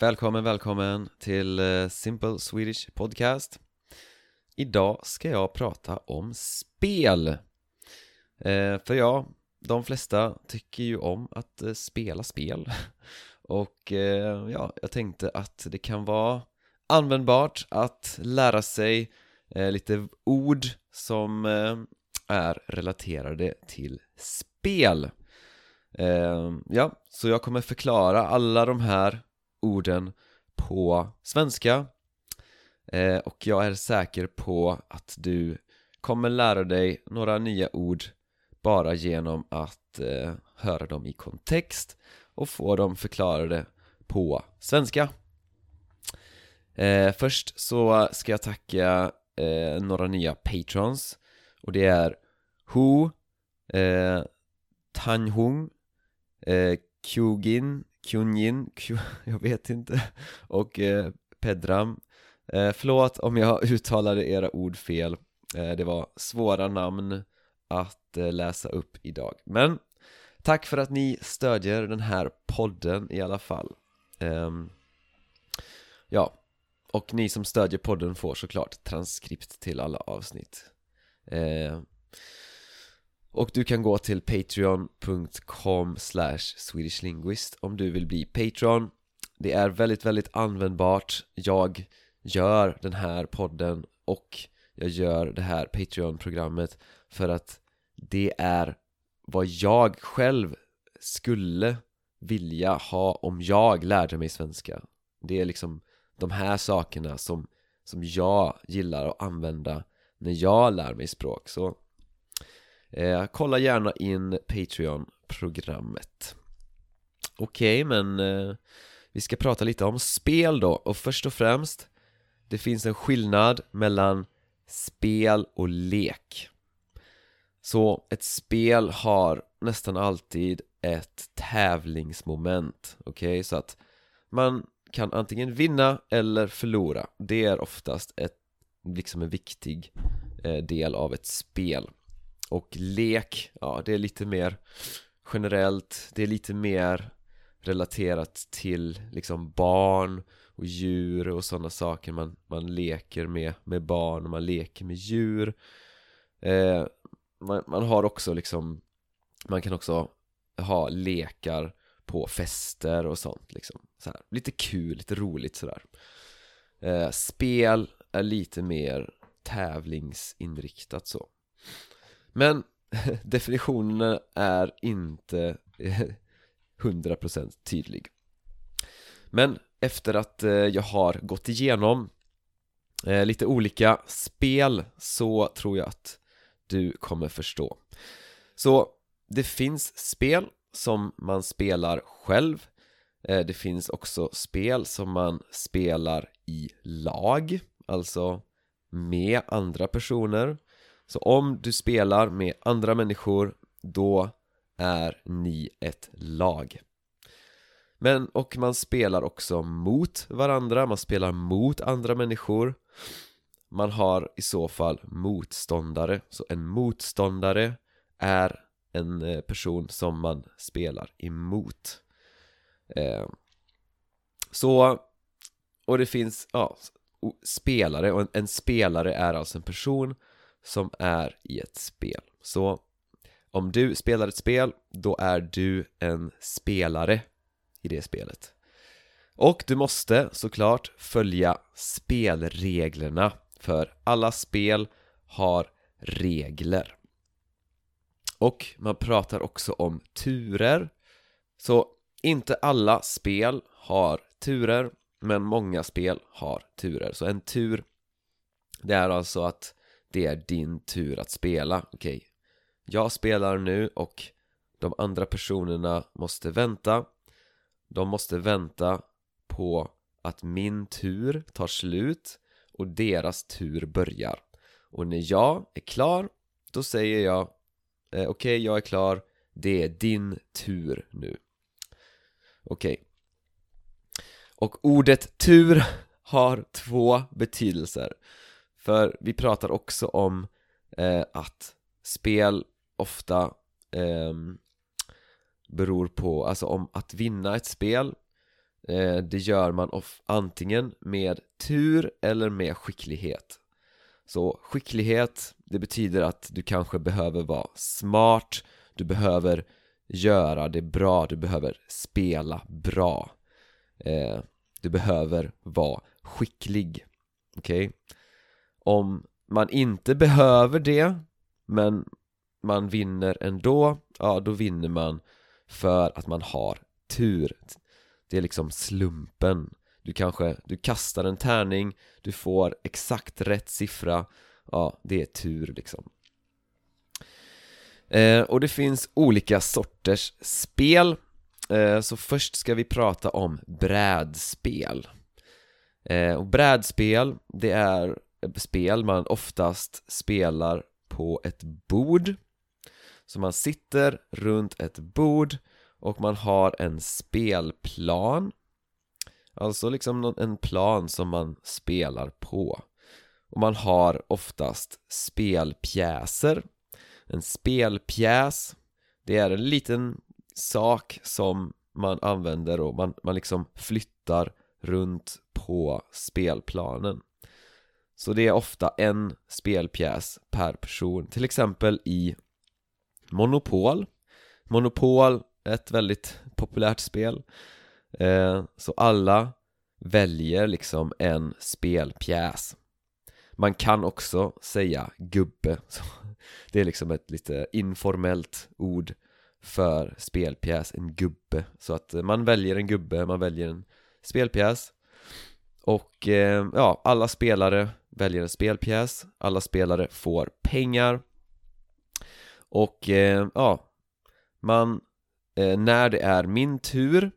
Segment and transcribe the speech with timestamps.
[0.00, 3.60] Välkommen, välkommen till eh, Simple Swedish Podcast.
[4.56, 7.28] Idag ska jag prata om spel.
[8.38, 9.26] Eh, För ja,
[9.60, 12.72] de flesta tycker ju om att eh, spela spel.
[13.42, 16.42] Och eh, ja, jag tänkte att det kan vara
[16.88, 19.12] användbart att lära sig
[19.54, 21.44] eh, lite ord som
[22.28, 25.10] är relaterade till spel.
[26.70, 29.20] Ja, så jag kommer förklara alla de här
[29.60, 30.12] orden
[30.56, 31.86] på svenska.
[32.92, 35.58] Eh, och jag är säker på att du
[36.00, 38.04] kommer lära dig några nya ord
[38.62, 41.96] bara genom att eh, höra dem i kontext
[42.34, 43.66] och få dem förklarade
[44.06, 45.08] på svenska.
[46.74, 51.18] Eh, Först så ska jag tacka eh, några nya patrons
[51.62, 52.16] och det är
[52.72, 53.10] Hu,
[53.78, 54.24] eh,
[54.92, 55.70] Tanhung,
[56.46, 58.70] eh, Kyugin, Kunjin,
[59.24, 60.02] jag vet inte,
[60.48, 62.00] och eh, Pedram.
[62.52, 65.16] Eh, Förlåt om jag uttalade era ord fel,
[65.56, 67.22] eh, det var svåra namn
[67.68, 69.34] att eh, läsa upp idag.
[69.44, 69.78] Men
[70.42, 73.74] tack för att ni stödjer den här podden i alla fall.
[74.18, 74.70] Ehm,
[76.08, 76.42] ja,
[76.92, 80.64] och ni som stödjer podden får såklart transkript till alla avsnitt.
[81.26, 81.80] Eh,
[83.32, 85.96] och du kan gå till patreon.com
[86.56, 88.90] swedishlinguist om du vill bli Patreon.
[89.38, 91.26] Det är väldigt, väldigt användbart.
[91.34, 91.88] Jag
[92.22, 94.38] gör den här podden och
[94.74, 96.78] jag gör det här Patreon-programmet
[97.08, 97.60] för att
[97.96, 98.76] det är
[99.26, 100.54] vad jag själv
[101.00, 101.76] skulle
[102.20, 104.82] vilja ha om jag lärde mig svenska.
[105.22, 105.80] Det är liksom
[106.16, 107.46] de här sakerna som,
[107.84, 109.84] som jag gillar att använda
[110.18, 111.48] när jag lär mig språk.
[111.48, 111.76] Så
[112.92, 116.36] Eh, kolla gärna in Patreon-programmet
[117.38, 118.56] Okej, okay, men eh,
[119.12, 121.88] vi ska prata lite om spel då och först och främst
[122.48, 124.26] Det finns en skillnad mellan
[124.66, 126.48] spel och lek
[127.62, 133.28] Så ett spel har nästan alltid ett tävlingsmoment, okej?
[133.28, 133.42] Okay?
[133.42, 133.76] Så att
[134.30, 138.36] man kan antingen vinna eller förlora Det är oftast ett,
[138.84, 139.92] liksom en viktig
[140.44, 141.90] eh, del av ett spel
[142.50, 144.56] och lek, ja det är lite mer
[145.32, 147.10] generellt, det är lite mer
[147.60, 150.22] relaterat till liksom barn
[150.54, 152.12] och djur och sådana saker.
[152.12, 155.54] Man, man leker med, med barn, man leker med djur.
[156.40, 156.86] Eh,
[157.40, 158.80] man, man har också liksom,
[159.48, 160.10] man kan också
[160.56, 161.74] ha lekar
[162.06, 165.82] på fester och sånt liksom så här, Lite kul, lite roligt sådär
[166.80, 169.10] eh, Spel är lite mer
[169.42, 171.28] tävlingsinriktat så
[172.32, 172.62] men
[173.22, 175.56] definitionen är inte
[176.82, 178.08] 100% tydlig.
[179.30, 182.10] Men efter att eh, jag har gått igenom
[183.06, 186.18] eh, lite olika spel så tror jag att
[186.66, 187.76] du kommer förstå.
[188.54, 188.88] Så
[189.28, 192.66] det finns spel som man spelar själv.
[193.22, 197.60] Eh, det finns också spel som man spelar i lag
[197.90, 198.42] Alltså
[198.90, 200.56] med andra personer
[201.10, 204.30] så om du spelar med andra människor, då
[204.76, 206.80] är ni ett lag.
[207.98, 212.74] Men, och man spelar också mot varandra, man spelar mot andra människor.
[213.68, 217.74] Man har i så fall motståndare, så en motståndare
[218.18, 222.02] är en eh, person som man spelar emot.
[222.96, 223.26] Eh,
[224.50, 225.00] så,
[225.86, 226.76] och det finns, ja,
[227.42, 230.14] spelare, och en, en spelare är alltså en person
[230.62, 232.20] som är i ett spel.
[232.42, 232.80] Så
[233.50, 237.20] om du spelar ett spel, då är du en spelare
[237.82, 238.54] i det spelet.
[239.34, 244.88] Och du måste såklart följa spelreglerna För alla spel
[245.26, 246.96] har regler.
[248.38, 250.90] Och man pratar också om turer.
[251.56, 251.88] Så
[252.22, 254.90] inte alla spel har turer
[255.20, 257.12] Men många spel har turer.
[257.12, 257.84] Så en tur
[258.82, 259.74] Det är alltså att
[260.10, 262.28] det är din tur att spela, okej okay.
[262.84, 264.22] Jag spelar nu och
[264.78, 267.04] de andra personerna måste vänta.
[267.88, 269.02] De måste vänta
[269.46, 269.90] på
[270.22, 272.38] att min tur tar slut
[272.72, 274.40] och deras tur börjar.
[274.90, 276.28] Och när jag är klar,
[276.72, 277.46] då säger jag eh,
[278.10, 279.22] Okej, okay, jag är klar,
[279.52, 281.36] det är din tur nu.
[282.64, 282.92] Okej.
[282.92, 283.04] Okay.
[284.56, 285.84] Och ordet tur
[286.22, 288.14] har två betydelser
[288.90, 290.46] för vi pratar också om
[290.96, 292.64] eh, att spel
[292.96, 293.54] ofta
[293.90, 294.34] eh,
[295.68, 298.14] beror på, alltså om att vinna ett spel
[298.88, 303.60] eh, det gör man of, antingen med tur eller med skicklighet
[304.26, 308.64] Så skicklighet, det betyder att du kanske behöver vara smart
[308.94, 309.64] Du behöver
[310.08, 313.30] göra det bra, du behöver spela bra
[313.98, 314.40] eh,
[314.80, 317.04] Du behöver vara skicklig
[317.56, 317.86] Okej?
[317.86, 317.96] Okay?
[318.84, 321.14] Om man inte behöver det
[321.66, 322.04] men
[322.62, 325.20] man vinner ändå, ja då vinner man
[325.68, 326.78] för att man har
[327.08, 327.52] tur.
[328.30, 329.74] Det är liksom slumpen.
[330.02, 334.26] Du kanske, du kastar en tärning, du får exakt rätt siffra.
[334.72, 336.10] Ja, det är tur liksom.
[338.08, 341.16] Eh, Och det finns olika sorters spel.
[341.68, 345.08] Eh, Så först ska vi prata om brädspel.
[346.04, 348.18] Eh, Och brädspel, det är
[348.56, 352.34] spel man oftast spelar på ett bord.
[353.26, 355.56] Så man sitter runt ett bord
[356.00, 358.52] och man har en spelplan.
[359.54, 362.82] Alltså liksom en plan som man spelar på.
[363.50, 366.62] Och man har oftast spelpjäser.
[367.26, 368.76] En spelpjäs
[369.26, 370.20] Det är en liten
[370.54, 377.20] sak som man använder och man, man liksom flyttar runt på spelplanen
[378.20, 382.36] så det är ofta en spelpjäs per person, till exempel i
[383.30, 384.06] Monopol.
[384.64, 387.42] Monopol, ett väldigt populärt spel.
[388.18, 389.52] Eh, Så alla
[390.00, 392.76] väljer liksom en spelpjäs.
[393.52, 395.78] Man kan också säga gubbe.
[396.72, 399.14] Det är liksom ett lite informellt ord
[399.62, 401.64] för spelpjäs, en gubbe.
[401.78, 403.84] Så att eh, man väljer en gubbe, man väljer en
[404.22, 404.92] spelpjäs.
[405.82, 407.88] Och eh, ja, alla spelare
[408.20, 411.22] väljer en spelpjäs, alla spelare får pengar.
[412.68, 413.90] Och eh, ja,
[414.60, 415.00] man,
[415.56, 417.30] eh, när det är min tur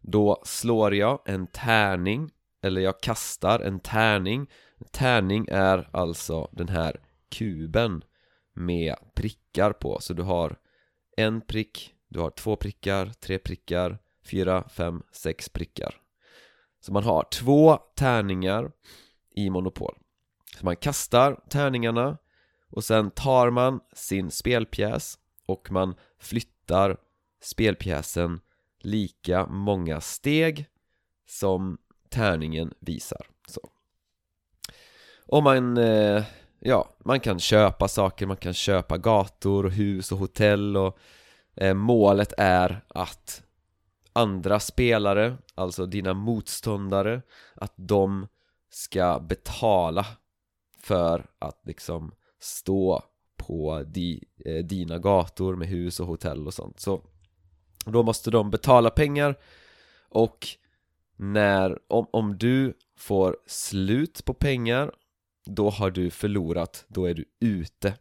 [0.00, 2.30] då slår jag en tärning
[2.62, 4.50] eller jag kastar en tärning.
[4.78, 8.04] En tärning är alltså den här kuben
[8.54, 9.98] med prickar på.
[10.00, 10.56] Så du har
[11.16, 13.98] en prick, du har två prickar, tre prickar,
[14.30, 16.00] fyra, fem, sex prickar.
[16.80, 18.70] Så man har två tärningar
[19.36, 19.94] i Monopol
[20.58, 22.18] Så man kastar tärningarna
[22.70, 26.96] och sen tar man sin spelpjäs och man flyttar
[27.40, 28.40] spelpjäsen
[28.80, 30.66] lika många steg
[31.28, 31.78] som
[32.08, 33.60] tärningen visar så.
[35.26, 36.24] Och man, eh,
[36.60, 40.98] ja, man kan köpa saker, man kan köpa gator och hus och hotell och
[41.56, 43.42] eh, målet är att
[44.12, 47.22] andra spelare, alltså dina motståndare,
[47.54, 48.28] att de
[48.70, 50.06] ska betala
[50.78, 53.02] för att liksom stå
[53.36, 56.80] på di, eh, dina gator med hus och hotell och sånt.
[56.80, 57.02] Så
[57.86, 59.38] då måste de betala pengar
[60.08, 60.46] och
[61.16, 64.92] när, om, om du får slut på pengar
[65.44, 67.94] då har du förlorat, då är du ute.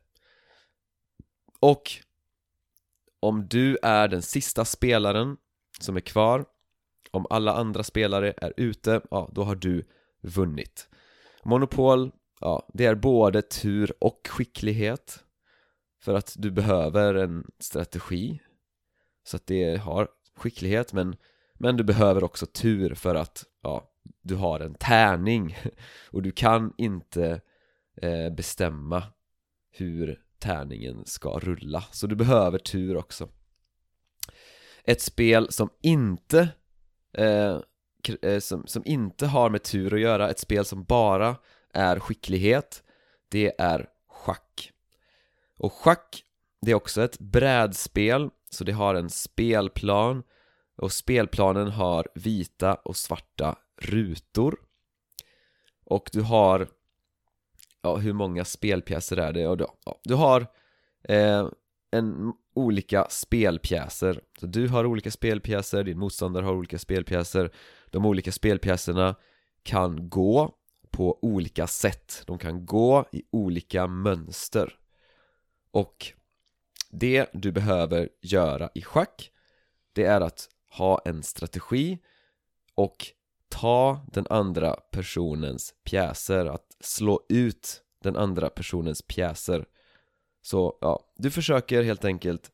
[1.59, 1.91] Och
[3.19, 5.37] om du är den sista spelaren
[5.79, 6.45] som är kvar
[7.11, 9.87] Om alla andra spelare är ute, ja då har du
[10.25, 10.89] vunnit.
[11.43, 15.23] Monopol, ja det är både tur och skicklighet.
[16.01, 18.39] För att du behöver en strategi
[19.23, 21.15] Så att det har skicklighet men,
[21.53, 25.57] men du behöver också tur för att, ja, du har en tärning.
[26.11, 27.41] Och du kan inte
[28.01, 29.03] eh, bestämma
[29.71, 31.83] hur tärningen ska rulla.
[31.91, 33.29] Så du behöver tur också.
[34.83, 36.49] Ett spel som inte
[37.13, 37.59] eh,
[38.09, 41.35] Eh, som, som inte har med tur att göra, ett spel som bara
[41.73, 42.83] är skicklighet
[43.29, 44.71] Det är schack
[45.57, 46.23] Och schack,
[46.61, 50.23] det är också ett brädspel Så det har en spelplan
[50.77, 54.57] Och spelplanen har vita och svarta rutor
[55.85, 56.67] Och du har
[57.85, 59.41] Ja, hur många spelpjäser är det?
[59.41, 60.47] Ja, du har
[61.03, 61.47] eh,
[61.91, 64.21] en olika spelpjäser.
[64.39, 67.51] Så du har olika spelpjäser, din motståndare har olika spelpjäser.
[67.89, 69.15] De olika spelpjäserna
[69.63, 70.55] kan gå
[70.91, 72.23] på olika sätt.
[72.27, 74.77] De kan gå i olika mönster.
[75.71, 76.13] Och
[76.91, 79.31] det du behöver göra i schack
[79.93, 81.99] Det är att ha en strategi
[82.75, 83.07] och
[83.49, 89.65] ta den andra personens pjäser Att slå ut den andra personens pjäser
[90.45, 92.51] så ja, du försöker helt enkelt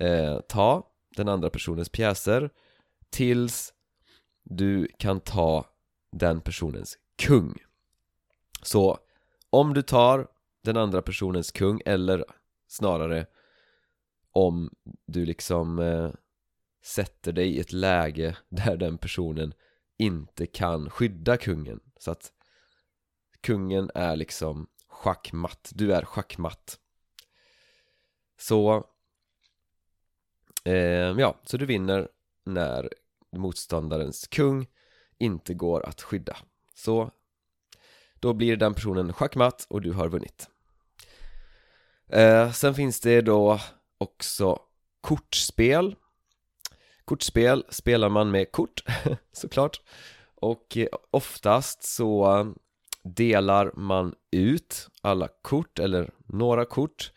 [0.00, 2.50] eh, ta den andra personens pjäser
[3.10, 3.74] tills
[4.42, 5.66] du kan ta
[6.12, 7.54] den personens kung.
[8.62, 8.98] Så
[9.50, 10.28] om du tar
[10.64, 12.24] den andra personens kung eller
[12.68, 13.26] snarare
[14.32, 14.70] om
[15.06, 16.10] du liksom eh,
[16.84, 19.54] sätter dig i ett läge där den personen
[19.98, 21.80] inte kan skydda kungen.
[21.98, 22.32] Så att
[23.40, 26.78] kungen är liksom schackmatt, du är schackmatt
[28.38, 28.86] så
[30.64, 30.74] eh,
[31.18, 32.08] ja, så du vinner
[32.44, 32.88] när
[33.36, 34.66] motståndarens kung
[35.18, 36.36] inte går att skydda.
[36.74, 37.10] Så
[38.14, 40.48] då blir den personen schackmatt och du har vunnit.
[42.08, 43.60] Eh, Sen finns det då
[43.98, 44.58] också
[45.00, 45.96] kortspel.
[47.04, 48.84] Kortspel spelar man med kort,
[49.32, 49.80] såklart.
[50.34, 52.46] Och eh, oftast så
[53.02, 57.12] delar man ut alla kort, eller några kort.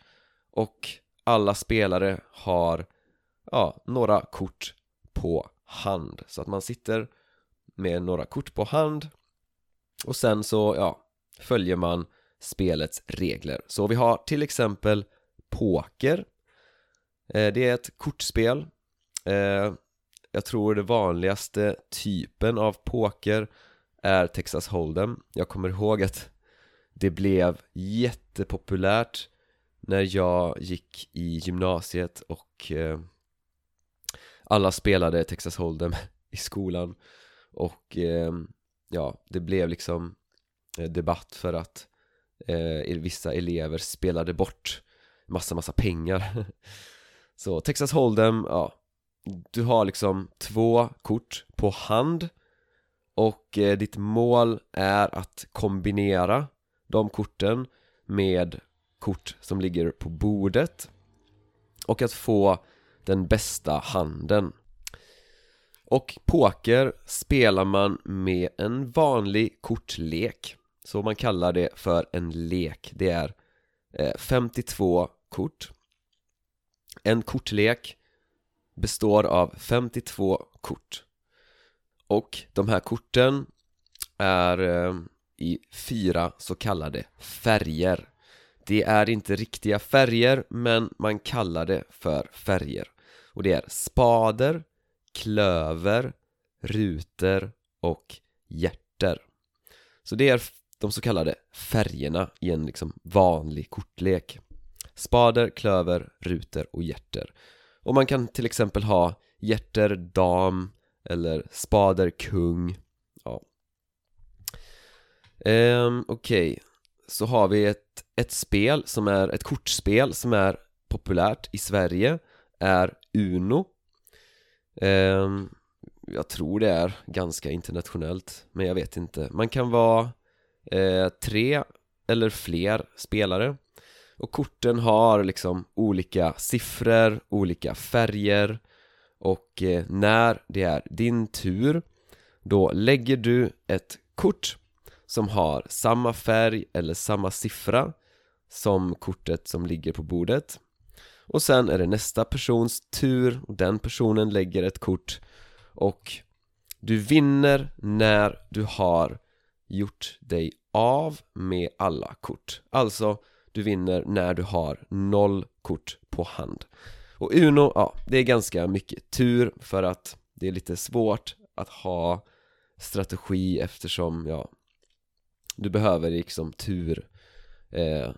[0.50, 0.88] Och
[1.24, 2.86] alla spelare har,
[3.50, 4.74] ja, några kort
[5.12, 6.22] på hand.
[6.26, 7.08] Så att man sitter
[7.74, 9.08] med några kort på hand
[10.06, 11.06] Och sen så, ja,
[11.40, 12.06] följer man
[12.40, 13.60] spelets regler.
[13.66, 15.04] Så vi har till exempel
[15.50, 16.24] poker.
[17.28, 18.66] Eh, det är ett kortspel.
[19.24, 19.72] Eh,
[20.30, 23.48] jag tror det vanligaste typen av poker
[24.02, 25.16] är Texas Hold'em.
[25.32, 26.30] Jag kommer ihåg att
[26.94, 29.28] det blev jättepopulärt
[29.82, 33.00] när jag gick i gymnasiet och eh,
[34.44, 35.94] alla spelade Texas Hold'em
[36.30, 36.94] i skolan.
[37.52, 38.32] Och eh,
[38.88, 40.14] ja, det blev liksom
[40.78, 41.86] eh, debatt för att
[42.46, 44.82] eh, vissa elever spelade bort
[45.26, 46.44] massa, massa pengar.
[47.36, 48.74] Så Texas Hold'em, ja
[49.50, 52.28] Du har liksom två kort på hand.
[53.14, 56.46] Och eh, ditt mål är att kombinera
[56.86, 57.66] de korten
[58.06, 58.60] med
[59.02, 60.90] kort som ligger på bordet
[61.86, 62.64] och att få
[63.04, 64.52] den bästa handen.
[65.84, 70.56] Och poker spelar man med en vanlig kortlek.
[70.84, 72.92] Så man kallar det för en lek.
[72.94, 73.34] Det är
[73.92, 75.70] eh, 52 kort.
[77.02, 77.96] En kortlek
[78.74, 81.04] består av 52 kort.
[82.06, 83.46] Och de här korten
[84.18, 84.94] är eh,
[85.36, 88.11] i fyra så kallade färger.
[88.66, 92.88] Det är inte riktiga färger men man kallar det för färger.
[93.34, 94.64] Och det är spader,
[95.12, 96.12] klöver,
[96.62, 98.16] ruter och
[98.48, 99.18] hjärter.
[100.02, 100.42] Så det är
[100.78, 104.38] de så kallade färgerna i en liksom vanlig kortlek.
[104.94, 107.34] Spader, klöver, ruter och hjärter.
[107.82, 110.72] Och man kan till exempel ha hjärter, dam
[111.04, 112.78] eller spader, kung.
[113.24, 113.42] Ja.
[115.44, 116.62] Ehm, Okej, okay.
[117.06, 120.56] så har vi ett, ett spel som är ett kortspel som är
[120.88, 122.18] populärt i Sverige
[122.58, 123.66] är Uno.
[124.80, 125.48] Ehm,
[126.06, 129.28] jag tror det är ganska internationellt, men jag vet inte.
[129.30, 130.10] Man kan vara
[130.70, 131.62] eh, tre
[132.06, 133.56] eller fler spelare.
[134.16, 138.58] Och korten har liksom olika siffror, olika färger.
[139.18, 141.82] Och eh, när det är din tur
[142.42, 144.56] Då lägger du ett kort
[145.06, 147.92] som har samma färg eller samma siffra
[148.52, 150.60] som kortet som ligger på bordet.
[151.26, 155.20] Och sen är det nästa persons tur och den personen lägger ett kort
[155.74, 156.12] och
[156.80, 159.18] du vinner när du har
[159.68, 162.62] gjort dig av med alla kort.
[162.70, 163.18] Alltså,
[163.52, 166.64] du vinner när du har noll kort på hand.
[167.14, 171.68] Och Uno, ja, det är ganska mycket tur för att det är lite svårt att
[171.68, 172.24] ha
[172.76, 174.48] strategi eftersom, ja
[175.56, 177.08] Du behöver liksom tur
[177.70, 178.10] eh,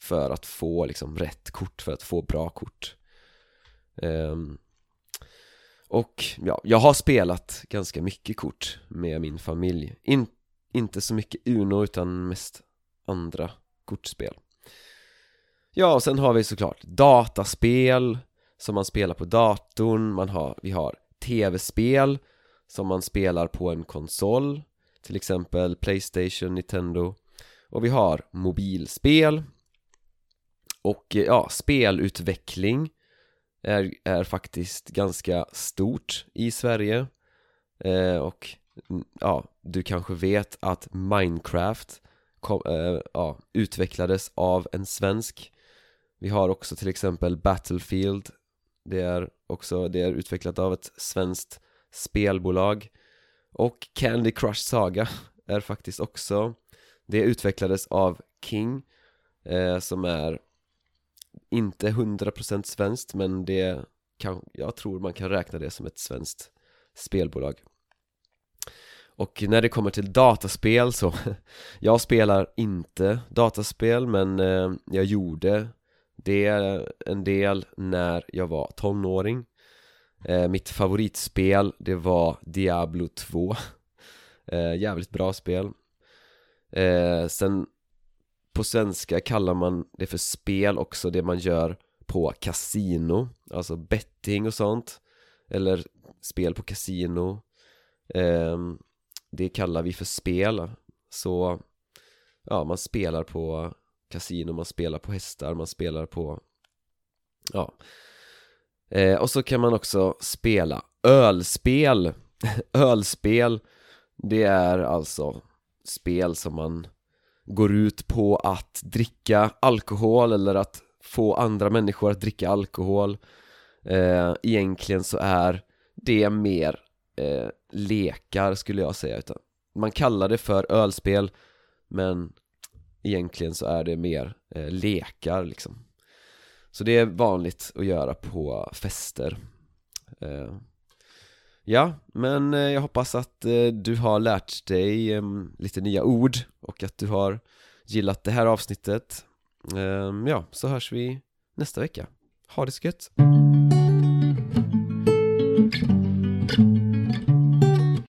[0.00, 2.96] för att få liksom rätt kort, för att få bra kort.
[4.02, 4.58] Um,
[5.88, 9.96] Och ja, jag har spelat ganska mycket kort med min familj.
[10.02, 10.26] In,
[10.72, 12.62] Inte så mycket Uno utan mest
[13.06, 13.50] andra
[13.84, 14.34] kortspel.
[15.74, 18.18] Ja, och sen har vi såklart dataspel
[18.58, 22.18] som man spelar på datorn, man har, vi har tv-spel
[22.66, 24.62] som man spelar på en konsol
[25.02, 27.14] Till exempel Playstation, Nintendo.
[27.70, 29.42] Och vi har mobilspel
[30.84, 32.90] och eh, ja, spelutveckling
[33.62, 37.06] är, är faktiskt ganska stort i Sverige.
[37.78, 38.56] Eh, Och
[38.90, 42.02] mm, ja, du kanske vet att Minecraft
[42.40, 45.52] kom, eh, ja, utvecklades av en svensk.
[46.18, 48.30] Vi har också till exempel Battlefield.
[48.84, 51.60] Det är också, det är utvecklat av ett svenskt
[51.92, 52.88] spelbolag.
[53.52, 55.08] Och Candy Crush Saga
[55.46, 56.54] är faktiskt också
[57.06, 58.82] Det utvecklades av King
[59.44, 60.38] eh, som är
[61.54, 63.84] inte 100% svenskt men det
[64.18, 66.50] kan, jag tror man kan räkna det som ett svenskt
[66.94, 67.54] spelbolag.
[69.16, 71.14] Och när det kommer till dataspel så
[71.80, 75.68] Jag spelar inte dataspel men eh, jag gjorde
[76.16, 76.48] det
[77.06, 79.44] en del när jag var tonåring.
[80.24, 83.56] Eh, mitt favoritspel, det var Diablo 2
[84.46, 85.70] eh, Jävligt bra spel.
[87.28, 87.66] Sen
[88.54, 94.46] på svenska kallar man det för spel också, det man gör på kasino Alltså betting
[94.46, 95.00] och sånt
[95.48, 95.86] Eller
[96.20, 97.42] spel på kasino
[98.14, 98.78] ehm,
[99.30, 100.70] Det kallar vi för spel.
[101.10, 101.60] Så
[102.46, 103.74] Ja, man spelar på
[104.10, 106.40] kasino, man spelar på hästar, man spelar på
[107.52, 107.74] Ja.
[108.90, 112.12] Eh, och så kan man också spela ölspel.
[112.72, 113.60] Ölspel
[114.16, 115.42] Det är alltså
[115.84, 116.86] spel som man
[117.44, 123.18] går ut på att dricka alkohol eller att få andra människor att dricka alkohol
[123.84, 125.62] eh, Egentligen så är
[125.94, 126.80] det mer
[127.16, 129.36] eh, lekar skulle jag säga utan
[129.74, 131.30] Man kallar det för ölspel
[131.88, 132.32] men
[133.02, 135.84] egentligen så är det mer eh, lekar liksom.
[136.70, 139.38] Så det är vanligt att göra på fester
[140.20, 140.56] eh,
[141.66, 146.36] Ja, men eh, jag hoppas att eh, du har lärt dig ehm, lite nya ord
[146.60, 147.40] och att du har
[147.86, 149.24] gillat det här avsnittet
[149.76, 151.20] ehm, Ja, så hörs vi
[151.54, 152.06] nästa vecka
[152.48, 153.10] Ha det så gött!